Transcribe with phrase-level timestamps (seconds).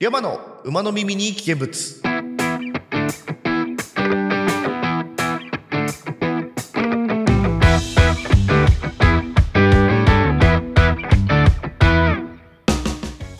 [0.00, 2.00] 山の馬の耳に危険物。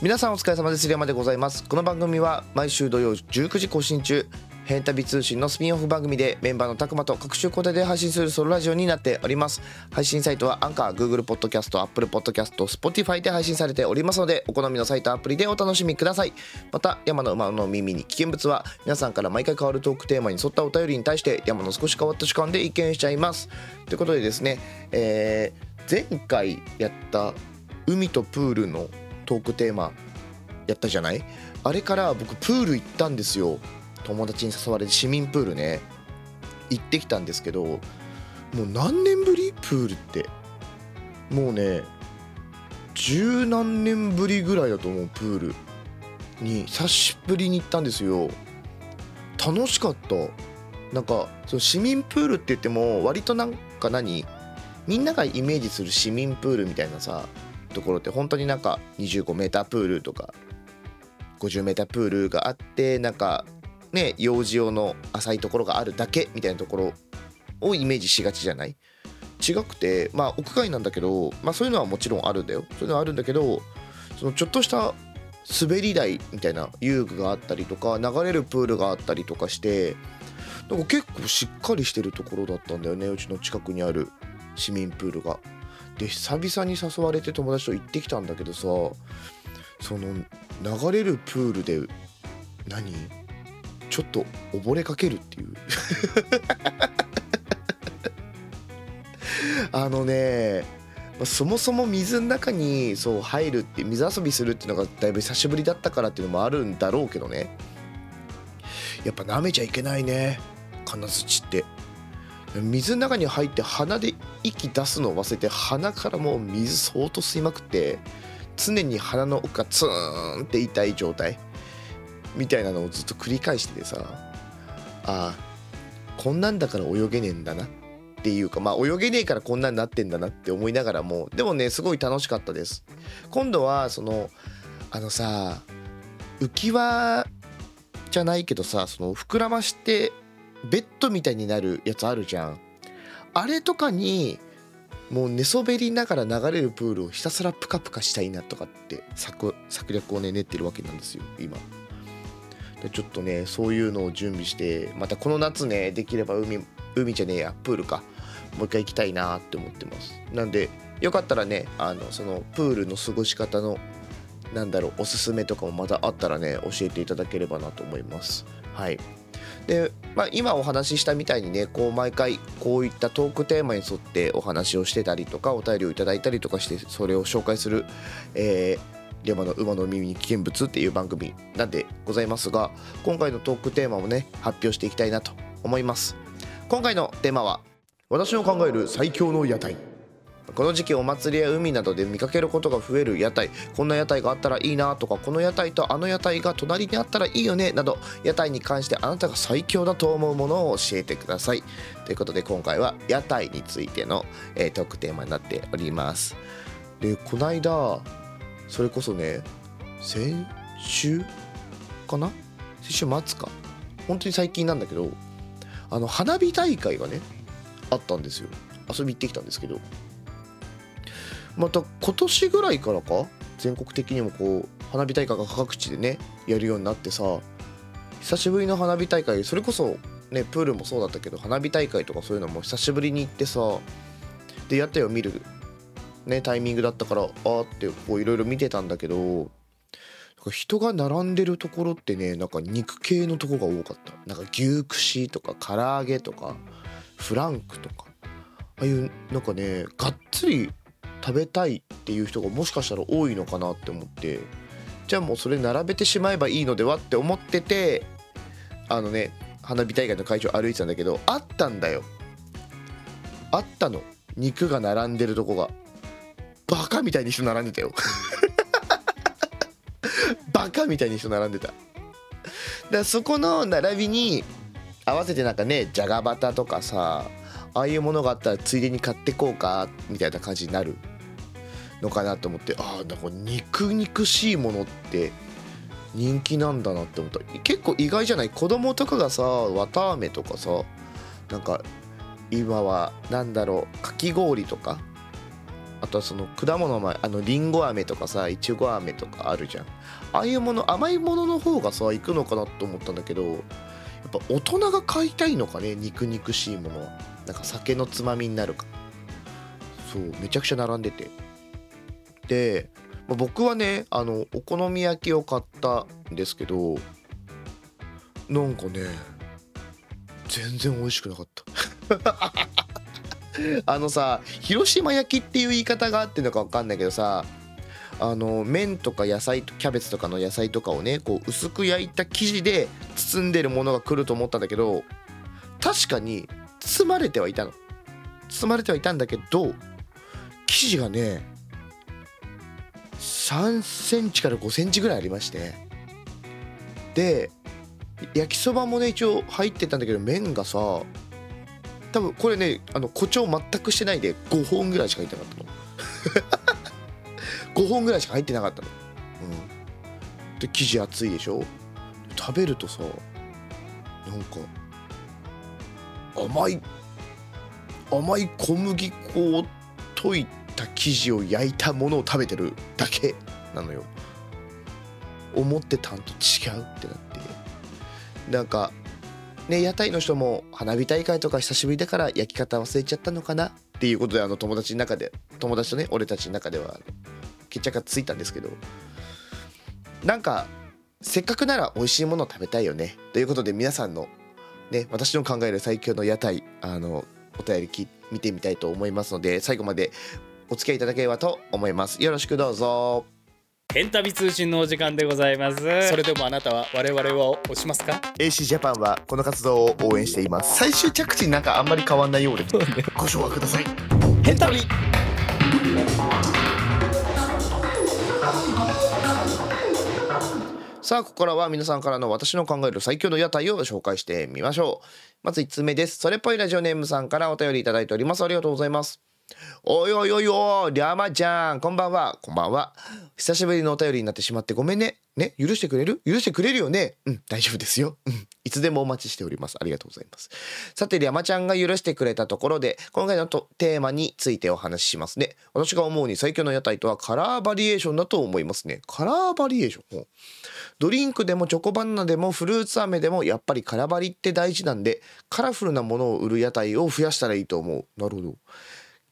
[0.02, 0.90] 皆さんお疲れ様です。
[0.90, 1.62] 山でございます。
[1.62, 4.26] この番組は毎週土曜19時更新中。
[4.68, 9.62] 変旅通信のスピンオフ番組でメンバーのたくまと各種交代で配信するソロラジオになっております。
[9.90, 16.34] 配信サイトはアンカー Google ポッドキャスト Apple ポッドキャスト Spotify で配信されておりますのでお好みのサイトアプリでお楽しみください。
[16.70, 23.48] また山の馬の耳に危険物は皆さんから毎回変わるトークテーマに沿ったお便りに対して山の少し変わった主観で意見しちゃいます。
[23.86, 24.58] ということでですね、
[24.92, 27.32] えー、前回やった
[27.86, 28.88] 海とプールの
[29.24, 29.92] トークテーマ
[30.66, 31.24] やったじゃない？
[31.64, 33.58] あれから僕プール行ったんですよ。
[34.08, 35.80] 友達に誘われて市民プールね
[36.70, 37.78] 行ってきたんですけども
[38.62, 39.52] う何年ぶり？
[39.52, 40.26] プールって。
[41.30, 41.82] もうね
[42.94, 45.54] 十何年ぶりぐらいだと思うプール
[46.40, 46.64] に。
[46.64, 48.30] 久しぶりに行ったんですよ。
[49.38, 50.14] 楽しかった。
[50.92, 54.24] なんかその市民プールって言っても割となんか何？
[54.86, 57.26] みんながイメージする市民プールみたいなさ
[57.74, 60.32] ところって本当になんか 25m プールとか
[61.40, 63.44] 50m プールがあってなんか
[63.92, 66.92] ね幼児用の浅いところがあるだけみたいなところ
[67.60, 68.76] をイメージしがちじゃない？
[69.40, 72.64] 違くてまあ屋外なんだけど、まあ、そういうのはもちろんあるんだよ。
[72.70, 73.62] そういうのはあるんだけど
[74.18, 74.94] そのちょっとした
[75.60, 79.96] 滑り台みたいな遊具があったりとか流れるプールがあったりとかして
[80.68, 84.10] なんか結構しっかりしてるところだったんだよねうちの近くにある
[84.56, 85.38] 市民プールが。
[85.96, 88.96] で久々に誘われて友達と行ってきたんだけどさそ
[89.90, 90.14] の
[90.62, 91.80] 流れるプールで
[92.68, 92.92] 何？
[93.90, 95.54] ちょっと溺れかけるっていう。
[99.72, 100.64] あのね
[101.24, 107.56] そもそも水の中にそう入るって水遊びするっていうのがだいぶ久しぶりだったからっていうのもあるんだろうけどね。
[109.04, 110.38] やっぱ舐めちゃいけないね。
[110.84, 111.64] 金槌って。
[112.54, 117.98] 水の中に入って鼻で息出すのを忘れて鼻からもう水相当吸いまくって
[118.56, 121.38] 常に鼻の奥がツーンって痛い状態。
[122.36, 124.04] みたいなのをずっと繰り返しててさ
[125.04, 125.34] あ
[126.16, 127.68] こんなんだから泳げねえんだなっ
[128.22, 132.84] ていうかまあ泳げねえからこんなんなってんだなって思いながらもでもねすごい楽しかったです。
[133.30, 134.28] 今度はその
[134.90, 135.62] あのさ
[136.40, 137.26] 浮き輪
[138.10, 140.12] じゃないけどさその膨らまして
[140.70, 142.60] ベッドみたいになるやつあるじゃん。
[143.34, 144.38] あれとかに
[145.10, 149.54] もう寝そべりながら流れるプールをひたすらプカプカしたいなとかって策
[149.90, 151.56] 略をね練ってるわけなんですよ今。
[152.82, 156.64] でちょっとねそういうのを準備してまたこの夏ねできれば海
[156.94, 158.02] 海じゃねえやプールか。
[158.56, 160.14] もう一回行きたいなって思ってます。
[160.32, 160.68] なんで
[161.00, 163.78] よかったらねあのそのプールの過ごし方の
[164.54, 168.46] なんだろうおすすめとかもまたあったらね教えていただければなと思います。
[168.74, 168.98] はい。
[169.66, 177.84] で、まあ、今お話ししたみたいにねこう毎回こういったトークテーマに沿ってお話をしてたりとかお便りをいただいたりとかしてそれを紹介する、
[178.34, 182.70] えー山の馬の耳に危険物っていう番組なんでございますが
[183.04, 185.32] 今回のトークテーマもね発表していきたいなと
[185.62, 186.16] 思います。
[186.68, 187.60] 今回のテーマは
[188.10, 189.76] 私の考える最強の屋台。
[190.54, 193.50] この時期お祭りや海などで見かけることが増える屋台。
[193.76, 201.62] こんな屋台があったらいいなとかこの屋台とあの屋台が隣にあったらいいよねなど屋台に関してあなたが最強だと思うものを教えてください。
[202.06, 204.24] ということで今回は屋台についての、
[204.56, 206.36] えー、トークテーマになっております。
[207.00, 208.00] でこの間
[208.68, 209.40] それこそね
[210.00, 210.46] 先
[210.78, 211.24] 週
[212.06, 212.30] かな？
[212.82, 213.06] 先週末
[213.38, 213.48] か？
[214.06, 215.10] 本当に最近なんだけど
[215.90, 217.20] あの花火大会がね
[217.90, 218.48] あったんですよ。
[218.96, 219.80] 遊び行ってきたんですけど。
[221.56, 223.26] また今年ぐらいからか
[223.58, 227.40] 全国的にもこう花火大会が各地でねやるようになってさ
[228.20, 229.96] 久しぶりの花火大会それこそ
[230.30, 233.60] ねプールもそうだったけど花火大会とかそういうのも久しぶりに行ってさ
[234.68, 235.42] で屋台を見る
[236.28, 239.50] ねタイミングだったからあーってこういろいろ見てたんだけど
[240.50, 244.12] 人が並んでるところってねなんか肉系のとこが多かった。
[244.26, 246.56] なんか牛串とか唐揚げとか
[247.16, 248.06] フランクとか。
[248.80, 250.70] ああいうなんかねがっつり
[251.20, 254.40] 食べたいっていう人がもしかしたら多いのかなって思って。
[255.08, 258.04] じゃあもうそれ並べてしまえばいいのではって思ってて
[258.90, 259.32] あのね
[259.62, 262.02] 花火大会の会場歩いてたんだけどあったんだよ。
[263.50, 264.02] あったの。
[264.36, 265.68] 肉が並んでるとこが。
[266.68, 267.92] バカみたいに人並んでたよ。
[270.52, 271.72] バカみたいに人並んでた。
[272.90, 274.44] だそこの並びに
[275.04, 277.24] 合わせてなんかねじゃがバタとかさ
[277.74, 280.96] ああいうものがあったらついでに買ってこうかみたいな感じになる
[282.00, 285.32] のかなと思ってああなんか肉肉しいものって
[286.14, 287.40] 人気なんだなって思った。
[287.60, 288.50] 結構意外じゃない？
[288.50, 290.82] 子供とかがさ綿あめとかさ
[291.50, 291.82] なんか
[292.50, 294.98] 今はなんだろうかき氷とか
[296.00, 299.86] あとはその果物もあのりんご飴とかさいちご飴とかあるじゃん。
[300.32, 303.60] ああいうもの甘いものの方がさ行くのかなと思ったんだけどやっ
[304.30, 307.00] ぱ大人が買いたいのかね肉肉しいもの。
[307.00, 308.86] はなんか酒のつまみになるか。
[310.12, 311.30] そうめちゃくちゃ並んでて。
[312.46, 312.90] で
[313.26, 316.96] ま僕はねあのお好み焼きを買ったんですけど
[318.48, 319.02] なんかね
[320.48, 321.64] 全然美味しくなかった。
[323.86, 327.44] あのさ広島焼きっていう言い方があってるのか分かんないけどさ
[328.20, 335.04] あの麺とか野菜とキャベツとかの野菜とかをねこう薄く焼いた生地で包んでるものが来ると思ったんだけど
[335.80, 336.48] 確かに
[336.80, 337.72] 包まれてはいたの。
[338.48, 339.74] 包まれてはいたんだけど
[340.66, 341.46] 生地がね
[343.18, 345.74] 3センチから5センチぐらいありまして
[347.14, 347.50] で
[348.34, 351.02] 焼きそばもね一応入ってたんだけど麺がさ
[352.12, 355.68] 多分これねあの誇張全くしてないで5本ぐらいしか入ってなかったの。
[357.86, 358.88] 5本ぐらいしか入ってなかったの。
[359.42, 360.58] うん。
[360.58, 361.64] で生地厚いでしょ？
[362.36, 363.02] 食べるとさ
[364.26, 364.58] なんか
[366.36, 366.80] 甘い
[368.10, 369.66] 甘い小麦粉を
[370.14, 370.46] 溶い
[370.76, 373.34] た生地を焼いたものを食べてるだけ
[373.74, 374.02] なのよ。
[375.54, 377.40] 思ってたんと違うってなって。
[378.50, 378.92] なんか
[379.68, 386.98] ね屋台の人も花火大会とか久しぶりだから焼き方忘れちゃったのかなっていうことであの友達の中で友達とね俺たちの中では
[387.68, 388.70] 決着がついたんですけど
[390.24, 390.66] なんか
[391.20, 394.28] せっかくなら美味しいもの食べたいよねということで皆さんの
[394.90, 397.24] ね私の考える最強の屋台あの
[397.58, 400.12] お便りき見てみたいと思いますので最後まで
[400.70, 402.22] お付き合いいただければと思います。
[402.22, 403.37] よろしくどうぞ。
[403.94, 405.78] ヘンタビ通信のお時間でございます。
[406.10, 410.76] それでもあなたは我々を押しますか？AC ジャパンはこの活動を応援しています。
[410.76, 412.66] 最終着地なんかあんまり変わんないようで。
[413.16, 413.84] ご唱和ください。
[414.44, 414.80] ヘンタビ
[421.00, 425.06] さあここからは皆さんからの私の考える最強の屋台を紹介してみましょう。
[425.42, 426.18] まず1つ目です。
[426.18, 428.44] それっぽいラジオネームさんからお便りいただいております。
[428.44, 429.27] ありがとうございます
[429.84, 432.94] おいおいおいおい、りゃまちゃん、こんばんは、こんばんは。
[433.36, 435.18] 久しぶりのお便りになってしまってごめんね。
[435.36, 436.20] ね、許してくれる？
[436.26, 438.16] 許してくれるよねうん、大丈夫ですよ。
[438.26, 439.78] うん、いつでもお待ちしております。
[439.80, 440.50] ありがとうございます。
[440.96, 445.54] さて、りゃまちゃんが許してくれたところで、今回のとテーマについてお話ししますね。
[445.74, 449.00] 私が思うに最強の屋台とはカラーバリエーションだと思いますね。
[449.06, 450.26] カラーバリエーション？
[450.98, 458.06] ドリンクでもチョコバナナでもフルーツ飴でもやっぱりカラバリって大事なんで、カラフルなものを売る屋台を増やしたらいいと思う。
[458.20, 458.54] なるほど。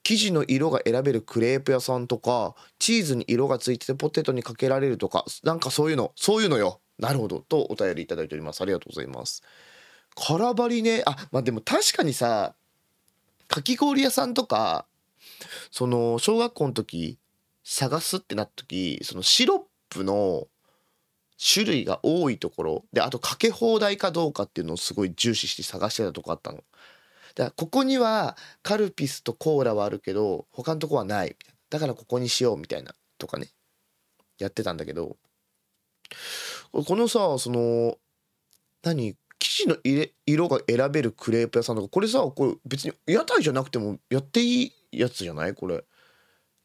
[0.07, 6.81] 生地の色が選べるクレープ屋さんとかチーズに色がついててポテトにかけられるとかなんかそういうのそういうのよ。
[6.97, 7.41] なるほど。
[7.41, 8.63] とお便りいただいております。
[8.63, 9.43] ありがとうございます。
[10.15, 11.03] カラバリね。
[11.07, 12.55] あまあでも確かにさ
[13.49, 14.87] かき氷屋さんとか
[15.73, 17.19] その小学校の時
[17.65, 20.47] 探すってなった時そのシロップの
[21.37, 26.63] 種類が多いところであとかけ放題かどうかっていうのをすごい重視して探してたとこあったの。
[27.37, 31.37] だからここにはカルピスとコーラはあるけど他のとこはない。
[31.71, 33.49] だからここにしようみたいなとかね。
[34.39, 35.17] やってたんだけど。
[36.73, 37.97] このさその
[38.83, 39.77] 何生地の
[40.27, 45.55] 色が選べるクレープ屋さんとかこれさこれ別に屋台じゃなくてもやっていいやつじゃない？
[45.55, 45.85] これ。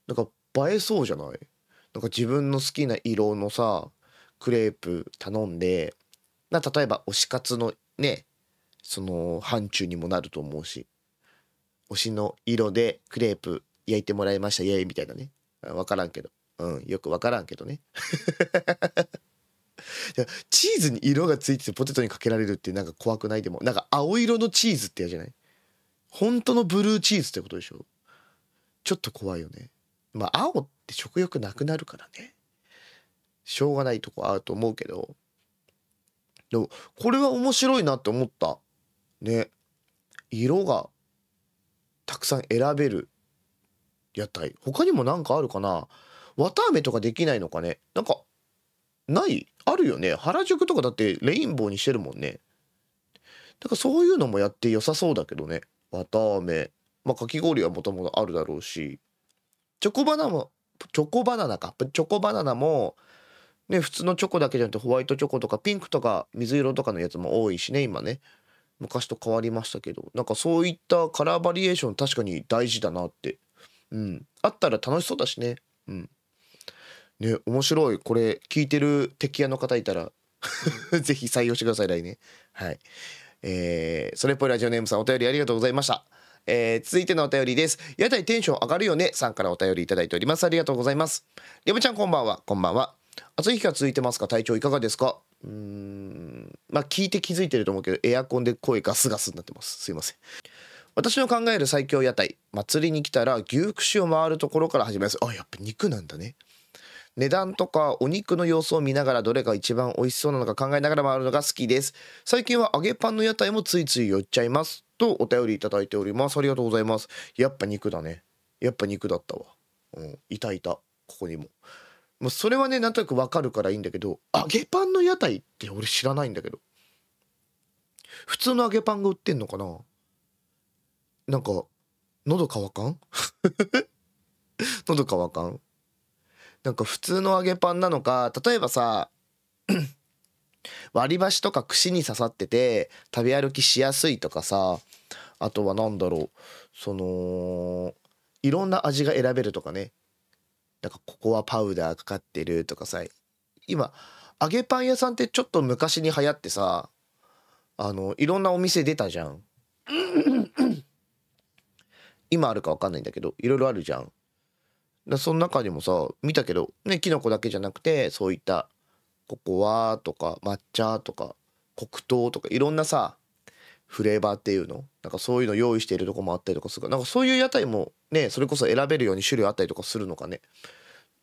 [0.08, 0.28] なんか
[0.70, 1.28] 映えそうじゃない？
[1.94, 3.90] なんか自分の好きな色のさ
[4.40, 5.94] クレープ頼んで。
[6.50, 8.26] な例えば推し活のね
[8.82, 10.88] その範疇にもなると思うし
[11.90, 15.30] 推しの色でクレープ焼いてもらいましたイエーイみたいなね。
[15.62, 16.30] 分からんけど。
[16.60, 17.82] うんよく分からんけどね。
[20.50, 23.42] チーズに色がついててポテトにかけられるってなんか怖くない？
[23.42, 25.34] でもなんか青色のチーズってやじゃない？
[26.10, 27.86] 本当のブルーチーズってことでしょ？
[28.84, 29.70] ちょっと怖いよね。
[30.14, 32.36] まあ青って食欲なくなるからね。
[33.44, 35.16] しょうがないとこあると思うけど。
[36.52, 38.60] でもこれは面白いなって思った。
[39.22, 39.50] ね
[40.30, 40.90] 色が
[42.06, 43.10] たくさん選べる
[44.14, 44.54] 屋台。
[44.62, 45.88] 他にも何かあるかな？
[46.38, 47.80] 綿あめとかできないのかね？
[47.94, 48.22] なんか
[49.08, 49.48] ない？
[49.66, 50.16] あるよね。
[50.16, 52.40] 原宿とかだってレインボーにしてるもんね。
[53.60, 55.62] だからそういうのもやって良さそうだけどね。
[55.92, 56.72] 綿あめ。
[57.06, 59.00] まあかき氷はもともとあるだろうし。
[59.80, 60.52] チョコバナナも
[60.94, 61.76] チョコバナナか。
[61.94, 62.96] チョコバナナも
[63.70, 68.20] ね普通のチョコだけじゃなくてホワイトチョコとかピンクとか水色とかのやつも多いしね今ね。
[68.82, 73.38] 昔と変わりましたけどなんかそういったカラーバリエーション確かに大事だなって。
[73.92, 74.26] うん。
[74.42, 75.56] あったら楽しそうだしね。
[75.88, 76.10] うん。
[77.20, 78.00] ね面白い。
[78.00, 80.12] これ聞いてる敵屋の方いたら
[81.02, 82.18] ぜひ採用してください来年。
[82.54, 82.80] はい。
[83.44, 86.06] えー、それっぽいラジオネームさんお便りありがとうございました。
[86.48, 87.78] えー、続いてのお便りです。
[87.98, 90.44] 屋台テンション上がるよねさんからお便りいただいております。
[90.44, 91.26] ありがとうございます。
[91.66, 92.42] りょちゃんこんばんは。
[92.46, 92.96] こんばんは。
[93.36, 94.28] 暑い日が続いてますか？
[94.28, 95.20] 体調いかがですか？
[95.44, 96.60] うーん。
[96.70, 99.80] まあ聞いて気づいてると思うけどエアコンで声ガスガスになってます。
[99.80, 100.18] すいません。
[100.96, 105.18] 私の考える最強屋台祭りに来たら牛串を回るところから始めます。
[105.22, 106.36] あやっぱ肉なんだね。
[107.18, 111.94] 値段とかお肉の様子を見ながらどれが一番美味しそうなのか考えながら回るのが好きです。
[112.26, 114.86] 最近は揚げパンの屋台もついつい寄っちゃいます。
[114.98, 116.38] とお便りいただいております。
[116.38, 117.10] ありがとうございます。
[117.36, 118.24] やっぱ肉だね。
[118.60, 119.46] やっぱ肉だったわ。
[119.98, 120.20] うん。
[120.30, 120.72] いたいた。
[120.72, 120.84] こ
[121.20, 121.46] こにも。
[122.22, 126.60] もうそれはねなんとなくわかるからいいんだけど揚げパンの屋台って俺知らないんだけど。
[128.28, 129.80] 普通の揚げパンが売ってんのかな？
[131.28, 131.64] なんか
[132.26, 133.00] 喉乾かん？
[134.88, 135.60] 喉乾かん？
[136.64, 139.10] なんか普通の揚げパンなのか例えばさ
[140.94, 144.80] 割り箸とか串に刺さってて食べ歩きしやすいとかさ
[145.40, 146.40] あとは何だろう
[146.76, 147.96] その
[148.44, 149.92] いろんな味が選べるとかね。
[150.82, 153.04] なんかここはパウダーかかってるとかさ
[153.68, 153.94] 今
[154.42, 156.90] 揚げパン屋さんってちょっと昔に流行ってさ
[157.78, 159.42] あのいろんなお店出たじゃん。
[162.30, 164.12] 今あるか分かんないんだけどいろいろあるじゃん。
[165.08, 168.70] だその中にもさ見たけどねきのこだけじゃなくてそういった
[169.28, 171.36] ココアとか抹茶とか
[171.76, 173.18] 黒糖とかいろんなさ
[173.92, 174.86] フレーバーっていうの？
[175.04, 176.88] なんかそういうの用意しているとこもあったりとかするか？
[176.88, 180.40] らなんかそういう屋台もねそれこそ選べるように種類あったりとかするのかね？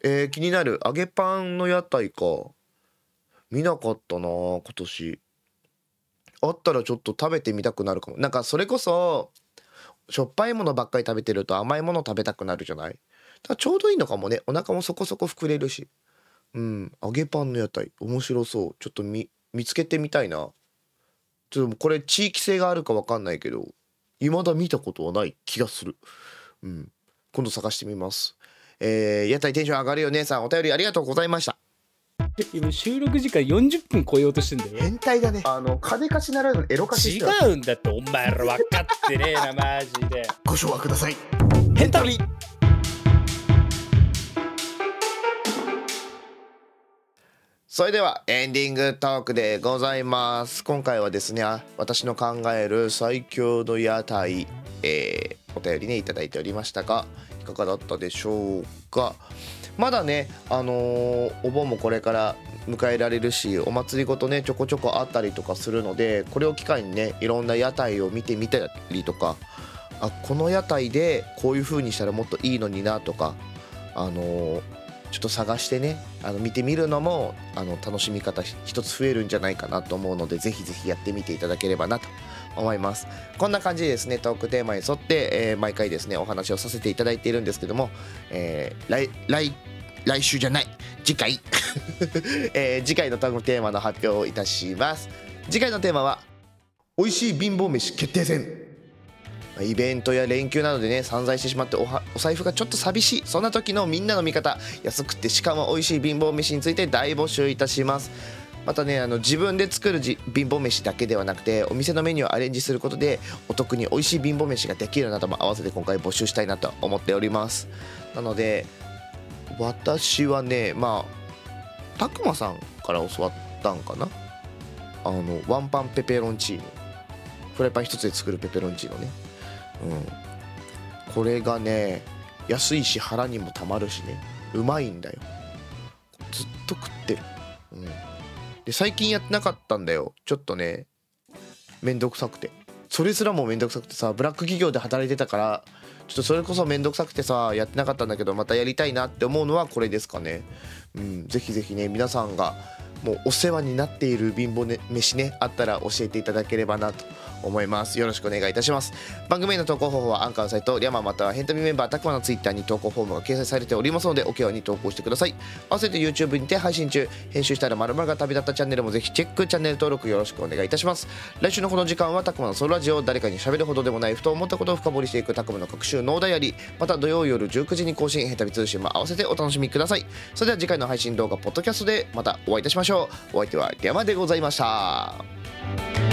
[0.05, 0.79] えー、気になる。
[0.85, 2.25] 揚げパンの屋台か。
[3.51, 5.19] 見なかったな今年。
[6.43, 8.19] あったらちょっと食べてみたくなるかも。
[8.19, 9.31] なんかそれこそ
[10.11, 12.99] しょっぱいものばっかり食べてると甘いもの食べたくなるじゃない？
[13.49, 14.43] だちょうどいいのかもね。
[14.47, 15.89] お腹もそこそこ膨れるし。
[16.53, 16.93] うん。
[17.03, 17.93] 揚げパンの屋台。
[17.99, 18.77] 面白そう。
[18.79, 20.51] ちょっと見見つけてみたいな。
[21.51, 23.67] ちょっとこれ地域性があるか分かんないけど
[24.21, 25.97] 未だ見たことはない気がする。
[26.63, 26.89] うん。
[27.33, 28.37] 今度探してみます。
[28.81, 31.57] えー、屋台テンション上がるよ姉さんお便りありがとうございました。
[32.53, 34.71] 今収録時間40分超えようとしてんだよ。
[34.77, 35.43] 変態だね。
[35.45, 40.27] あの金貸しならぬエロ貸し違うんだってお前ら分かってねえなマジで。
[40.45, 41.17] ご唱和ください。
[41.77, 41.91] ヘン
[47.79, 50.65] それではエンディングトークでございます。
[50.65, 51.45] 今回はですね
[51.77, 54.49] 私の考える最強の屋台、
[54.83, 57.07] えー、お便りねいただいておりましたが
[57.41, 59.15] いかがだったでしょうか？
[59.77, 62.35] まだねあのーお盆もこれから
[62.67, 68.59] 迎えられるしお祭りごとねちょこちょこあったりとかするのでこれを機会にねいろんな屋台を見てみた
[68.91, 69.37] りとか
[70.01, 73.37] あこの屋台でこういう風にしたらもっといいのになとか
[73.95, 74.78] あのー
[75.11, 82.09] ちょっと探してねあの見てみるのもあの楽しみ方一つ増えるんじゃないかなと思うのでぜひぜひやってみていただければなと
[82.57, 83.07] 思います。
[83.39, 87.91] こんな感じでですねトークテーマに沿って、えー毎回ですねお話をさせていただいているんですけども、
[88.31, 89.55] えー来来
[90.05, 90.67] 来週じゃない
[91.05, 91.41] 次回、
[92.55, 95.09] えー次回のトークテーマの発表をいたします。
[95.51, 96.21] 次回のテーマは
[96.97, 98.68] 美味しい貧乏飯決定戦。
[99.63, 103.23] イベントや連休などでね散財してしまっておお財布がちょっと寂しい。
[103.25, 104.59] そんな時のみんなの味方。
[104.83, 108.11] 安くてしかも美味しい貧乏飯について大募集いたします。
[108.67, 117.69] またねあの自分で作るじ貧乏飯だけではなくてお店のメニューをアレンジすることでお得に美味しい貧乏飯ができるなども合わせて今回募集したいなと思っております。
[118.15, 118.67] なので
[119.59, 121.07] 私はねま
[121.97, 124.09] あたくまさんから教わったんかな？
[125.05, 126.63] あのワンパンペペロンチーノ。
[127.57, 129.09] フライパン一つで作るペペロンチーノね。
[129.83, 132.03] うん、これがね
[132.49, 134.21] 安いし腹にもたまるしね。
[134.55, 135.19] うまいんだよ。
[136.33, 137.23] ずっと食ってる、
[137.73, 137.85] うん、
[138.65, 140.15] で最近やってなかったんだよ。
[140.25, 140.87] ちょっとね
[141.83, 142.51] めんどくさくて。
[142.91, 145.63] それすらもめんどくさくてさブラック企業で働いてたから
[146.09, 150.43] ちょっとそれこそめんどくさくてさやってなかったんだけどまたやりたいなって思うのはこれですかね。
[150.95, 151.29] うん。
[151.29, 152.57] ぜひぜひね皆さんが
[153.03, 157.05] もうお世話になっている貧乏、ね、飯ねあったら教えていただければなと
[157.43, 157.99] 思います。
[158.01, 158.93] よろしくお願いいたします。
[159.29, 165.35] 番組への投稿方法はアンカーのサイトリャマまたはヘンタミメンバーたくまのツイッターに投稿フォームが掲載されておりますのでお気軽に投稿してください。
[165.71, 171.07] 合わせて YouTube にて配信中編集したら〇〇が旅立ったチャンネルもぜひチェックチャンネル登録よろしくお願いいたします。
[171.41, 180.05] 来週のこの時間はたくまのソロラジオ誰かに喋るほどでもないふと思ったことを深掘りしていくたくまの各週ノーダイアリーまた土曜夜19時に更新ヘンタビ通信も合わせてお楽しみください。
[180.35, 182.88] それでは次回の配信動画ポッドキャストでまたお会いいたしましょう。
[182.97, 186.08] お相手は山でございました。